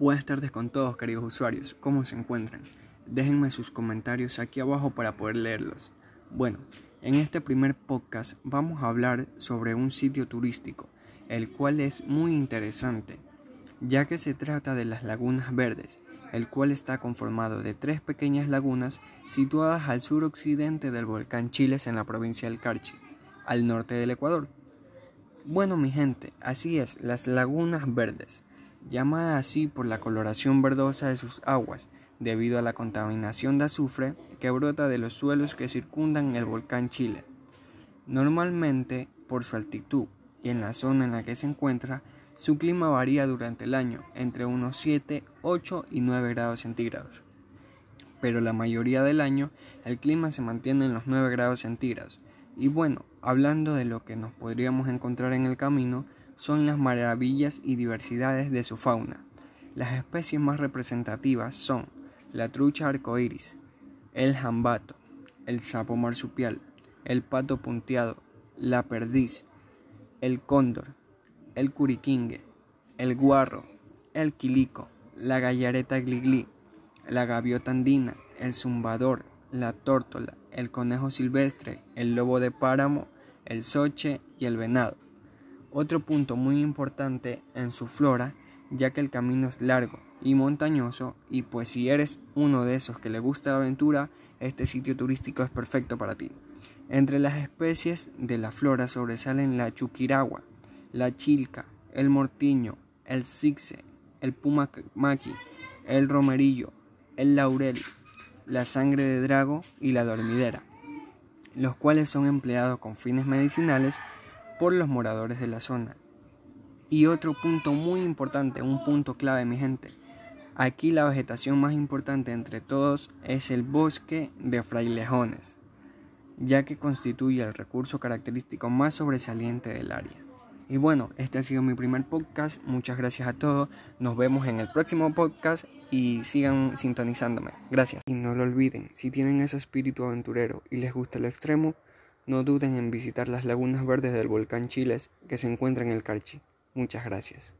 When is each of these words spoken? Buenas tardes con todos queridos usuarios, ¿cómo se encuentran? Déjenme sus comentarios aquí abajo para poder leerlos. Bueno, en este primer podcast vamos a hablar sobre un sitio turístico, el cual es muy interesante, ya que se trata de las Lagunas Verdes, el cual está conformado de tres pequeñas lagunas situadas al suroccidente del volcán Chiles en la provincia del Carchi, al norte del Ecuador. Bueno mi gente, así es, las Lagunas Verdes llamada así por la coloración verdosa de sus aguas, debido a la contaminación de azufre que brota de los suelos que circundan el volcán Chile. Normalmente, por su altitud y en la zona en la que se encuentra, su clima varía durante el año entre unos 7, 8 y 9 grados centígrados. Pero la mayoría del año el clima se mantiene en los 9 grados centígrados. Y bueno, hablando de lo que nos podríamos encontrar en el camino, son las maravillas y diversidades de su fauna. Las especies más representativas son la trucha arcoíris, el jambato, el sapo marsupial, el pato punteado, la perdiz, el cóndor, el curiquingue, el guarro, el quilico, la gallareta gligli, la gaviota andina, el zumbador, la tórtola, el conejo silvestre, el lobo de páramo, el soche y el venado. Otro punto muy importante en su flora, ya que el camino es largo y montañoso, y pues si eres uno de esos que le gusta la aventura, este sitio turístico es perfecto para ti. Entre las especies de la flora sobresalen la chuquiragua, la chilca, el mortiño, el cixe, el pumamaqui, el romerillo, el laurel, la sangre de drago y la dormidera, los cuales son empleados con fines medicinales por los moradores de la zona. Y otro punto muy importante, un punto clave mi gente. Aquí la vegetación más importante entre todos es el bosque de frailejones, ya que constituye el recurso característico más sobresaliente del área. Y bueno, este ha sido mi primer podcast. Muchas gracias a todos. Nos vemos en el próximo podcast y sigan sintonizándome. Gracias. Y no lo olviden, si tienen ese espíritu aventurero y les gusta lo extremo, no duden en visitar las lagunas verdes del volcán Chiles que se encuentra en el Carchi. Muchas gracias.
Buenas 0.00 0.24
tardes 0.24 0.50
con 0.50 0.70
todos 0.70 0.96
queridos 0.96 1.22
usuarios, 1.24 1.76
¿cómo 1.78 2.06
se 2.06 2.16
encuentran? 2.16 2.62
Déjenme 3.04 3.50
sus 3.50 3.70
comentarios 3.70 4.38
aquí 4.38 4.58
abajo 4.58 4.88
para 4.88 5.14
poder 5.18 5.36
leerlos. 5.36 5.90
Bueno, 6.30 6.56
en 7.02 7.16
este 7.16 7.42
primer 7.42 7.74
podcast 7.74 8.32
vamos 8.42 8.82
a 8.82 8.86
hablar 8.86 9.26
sobre 9.36 9.74
un 9.74 9.90
sitio 9.90 10.26
turístico, 10.26 10.88
el 11.28 11.50
cual 11.50 11.80
es 11.80 12.02
muy 12.06 12.32
interesante, 12.32 13.18
ya 13.82 14.06
que 14.06 14.16
se 14.16 14.32
trata 14.32 14.74
de 14.74 14.86
las 14.86 15.02
Lagunas 15.04 15.54
Verdes, 15.54 16.00
el 16.32 16.48
cual 16.48 16.70
está 16.70 16.96
conformado 16.96 17.62
de 17.62 17.74
tres 17.74 18.00
pequeñas 18.00 18.48
lagunas 18.48 19.02
situadas 19.28 19.86
al 19.90 20.00
suroccidente 20.00 20.90
del 20.90 21.04
volcán 21.04 21.50
Chiles 21.50 21.86
en 21.86 21.96
la 21.96 22.04
provincia 22.04 22.48
del 22.48 22.58
Carchi, 22.58 22.94
al 23.44 23.66
norte 23.66 23.96
del 23.96 24.12
Ecuador. 24.12 24.48
Bueno 25.44 25.76
mi 25.76 25.90
gente, 25.90 26.32
así 26.40 26.78
es, 26.78 26.96
las 27.02 27.26
Lagunas 27.26 27.94
Verdes 27.94 28.44
llamada 28.90 29.38
así 29.38 29.68
por 29.68 29.86
la 29.86 30.00
coloración 30.00 30.60
verdosa 30.60 31.08
de 31.08 31.16
sus 31.16 31.40
aguas, 31.46 31.88
debido 32.18 32.58
a 32.58 32.62
la 32.62 32.74
contaminación 32.74 33.56
de 33.56 33.64
azufre 33.64 34.14
que 34.40 34.50
brota 34.50 34.88
de 34.88 34.98
los 34.98 35.14
suelos 35.14 35.54
que 35.54 35.68
circundan 35.68 36.36
el 36.36 36.44
volcán 36.44 36.90
Chile. 36.90 37.24
Normalmente, 38.06 39.08
por 39.28 39.44
su 39.44 39.56
altitud 39.56 40.08
y 40.42 40.50
en 40.50 40.60
la 40.60 40.72
zona 40.72 41.04
en 41.04 41.12
la 41.12 41.22
que 41.22 41.36
se 41.36 41.46
encuentra, 41.46 42.02
su 42.34 42.58
clima 42.58 42.88
varía 42.88 43.26
durante 43.26 43.64
el 43.64 43.74
año 43.74 44.02
entre 44.14 44.44
unos 44.44 44.76
7, 44.76 45.22
8 45.42 45.84
y 45.90 46.00
9 46.00 46.30
grados 46.30 46.60
centígrados. 46.60 47.22
Pero 48.20 48.40
la 48.40 48.52
mayoría 48.52 49.02
del 49.02 49.20
año 49.20 49.50
el 49.84 49.98
clima 49.98 50.30
se 50.32 50.42
mantiene 50.42 50.86
en 50.86 50.94
los 50.94 51.06
9 51.06 51.30
grados 51.30 51.60
centígrados. 51.60 52.18
Y 52.56 52.68
bueno, 52.68 53.04
hablando 53.22 53.74
de 53.74 53.84
lo 53.84 54.04
que 54.04 54.16
nos 54.16 54.32
podríamos 54.32 54.88
encontrar 54.88 55.32
en 55.32 55.46
el 55.46 55.56
camino, 55.56 56.04
son 56.40 56.64
las 56.64 56.78
maravillas 56.78 57.60
y 57.62 57.76
diversidades 57.76 58.50
de 58.50 58.64
su 58.64 58.78
fauna. 58.78 59.22
Las 59.74 59.92
especies 59.92 60.40
más 60.40 60.58
representativas 60.58 61.54
son 61.54 61.84
la 62.32 62.48
trucha 62.48 62.88
arcoíris, 62.88 63.58
el 64.14 64.34
jambato, 64.34 64.94
el 65.44 65.60
sapo 65.60 65.96
marsupial, 65.96 66.62
el 67.04 67.20
pato 67.20 67.58
punteado, 67.58 68.16
la 68.56 68.84
perdiz, 68.84 69.44
el 70.22 70.40
cóndor, 70.40 70.94
el 71.56 71.72
curiquingue, 71.72 72.40
el 72.96 73.16
guarro, 73.16 73.66
el 74.14 74.32
quilico, 74.32 74.88
la 75.16 75.40
gallareta 75.40 76.00
gligli, 76.00 76.48
la 77.06 77.26
gaviota 77.26 77.70
andina, 77.70 78.16
el 78.38 78.54
zumbador, 78.54 79.26
la 79.52 79.74
tórtola, 79.74 80.38
el 80.52 80.70
conejo 80.70 81.10
silvestre, 81.10 81.82
el 81.96 82.14
lobo 82.14 82.40
de 82.40 82.50
páramo, 82.50 83.08
el 83.44 83.62
soche 83.62 84.22
y 84.38 84.46
el 84.46 84.56
venado. 84.56 85.09
Otro 85.72 86.00
punto 86.00 86.34
muy 86.34 86.60
importante 86.60 87.42
en 87.54 87.70
su 87.70 87.86
flora, 87.86 88.34
ya 88.70 88.90
que 88.90 89.00
el 89.00 89.10
camino 89.10 89.48
es 89.48 89.60
largo 89.60 90.00
y 90.20 90.34
montañoso, 90.34 91.14
y 91.28 91.42
pues 91.42 91.68
si 91.68 91.88
eres 91.88 92.18
uno 92.34 92.64
de 92.64 92.74
esos 92.74 92.98
que 92.98 93.08
le 93.08 93.20
gusta 93.20 93.50
la 93.50 93.58
aventura, 93.58 94.10
este 94.40 94.66
sitio 94.66 94.96
turístico 94.96 95.44
es 95.44 95.50
perfecto 95.50 95.96
para 95.96 96.16
ti. 96.16 96.32
Entre 96.88 97.20
las 97.20 97.36
especies 97.36 98.10
de 98.18 98.36
la 98.36 98.50
flora 98.50 98.88
sobresalen 98.88 99.56
la 99.56 99.72
chuquiragua, 99.72 100.42
la 100.92 101.16
chilca, 101.16 101.66
el 101.92 102.10
mortiño, 102.10 102.76
el 103.04 103.24
cixe, 103.24 103.84
el 104.20 104.32
pumamaqui, 104.32 105.34
el 105.86 106.08
romerillo, 106.08 106.72
el 107.16 107.36
laurel, 107.36 107.78
la 108.44 108.64
sangre 108.64 109.04
de 109.04 109.22
drago 109.22 109.62
y 109.78 109.92
la 109.92 110.04
dormidera, 110.04 110.64
los 111.54 111.76
cuales 111.76 112.08
son 112.08 112.26
empleados 112.26 112.80
con 112.80 112.96
fines 112.96 113.24
medicinales 113.24 114.00
por 114.60 114.74
los 114.74 114.88
moradores 114.88 115.40
de 115.40 115.46
la 115.46 115.58
zona. 115.58 115.96
Y 116.90 117.06
otro 117.06 117.32
punto 117.32 117.72
muy 117.72 118.02
importante, 118.02 118.60
un 118.60 118.84
punto 118.84 119.14
clave 119.14 119.46
mi 119.46 119.56
gente. 119.56 119.90
Aquí 120.54 120.92
la 120.92 121.06
vegetación 121.06 121.58
más 121.58 121.72
importante 121.72 122.32
entre 122.32 122.60
todos 122.60 123.10
es 123.24 123.50
el 123.50 123.62
bosque 123.62 124.30
de 124.38 124.62
frailejones, 124.62 125.56
ya 126.36 126.64
que 126.64 126.76
constituye 126.76 127.42
el 127.42 127.54
recurso 127.54 127.98
característico 127.98 128.68
más 128.68 128.92
sobresaliente 128.92 129.70
del 129.70 129.92
área. 129.92 130.22
Y 130.68 130.76
bueno, 130.76 131.08
este 131.16 131.38
ha 131.38 131.42
sido 131.42 131.62
mi 131.62 131.74
primer 131.74 132.04
podcast. 132.04 132.62
Muchas 132.64 132.98
gracias 132.98 133.28
a 133.28 133.32
todos. 133.32 133.70
Nos 133.98 134.14
vemos 134.14 134.46
en 134.46 134.60
el 134.60 134.70
próximo 134.70 135.14
podcast 135.14 135.64
y 135.90 136.22
sigan 136.22 136.76
sintonizándome. 136.76 137.52
Gracias. 137.70 138.02
Y 138.06 138.12
no 138.12 138.34
lo 138.34 138.42
olviden, 138.42 138.90
si 138.92 139.10
tienen 139.10 139.40
ese 139.40 139.56
espíritu 139.56 140.04
aventurero 140.04 140.62
y 140.70 140.76
les 140.76 140.92
gusta 140.92 141.18
lo 141.18 141.28
extremo, 141.28 141.74
no 142.30 142.44
duden 142.44 142.76
en 142.76 142.92
visitar 142.92 143.28
las 143.28 143.44
lagunas 143.44 143.84
verdes 143.84 144.12
del 144.12 144.28
volcán 144.28 144.68
Chiles 144.68 145.10
que 145.26 145.36
se 145.36 145.48
encuentra 145.48 145.84
en 145.84 145.90
el 145.90 146.04
Carchi. 146.04 146.40
Muchas 146.74 147.04
gracias. 147.04 147.56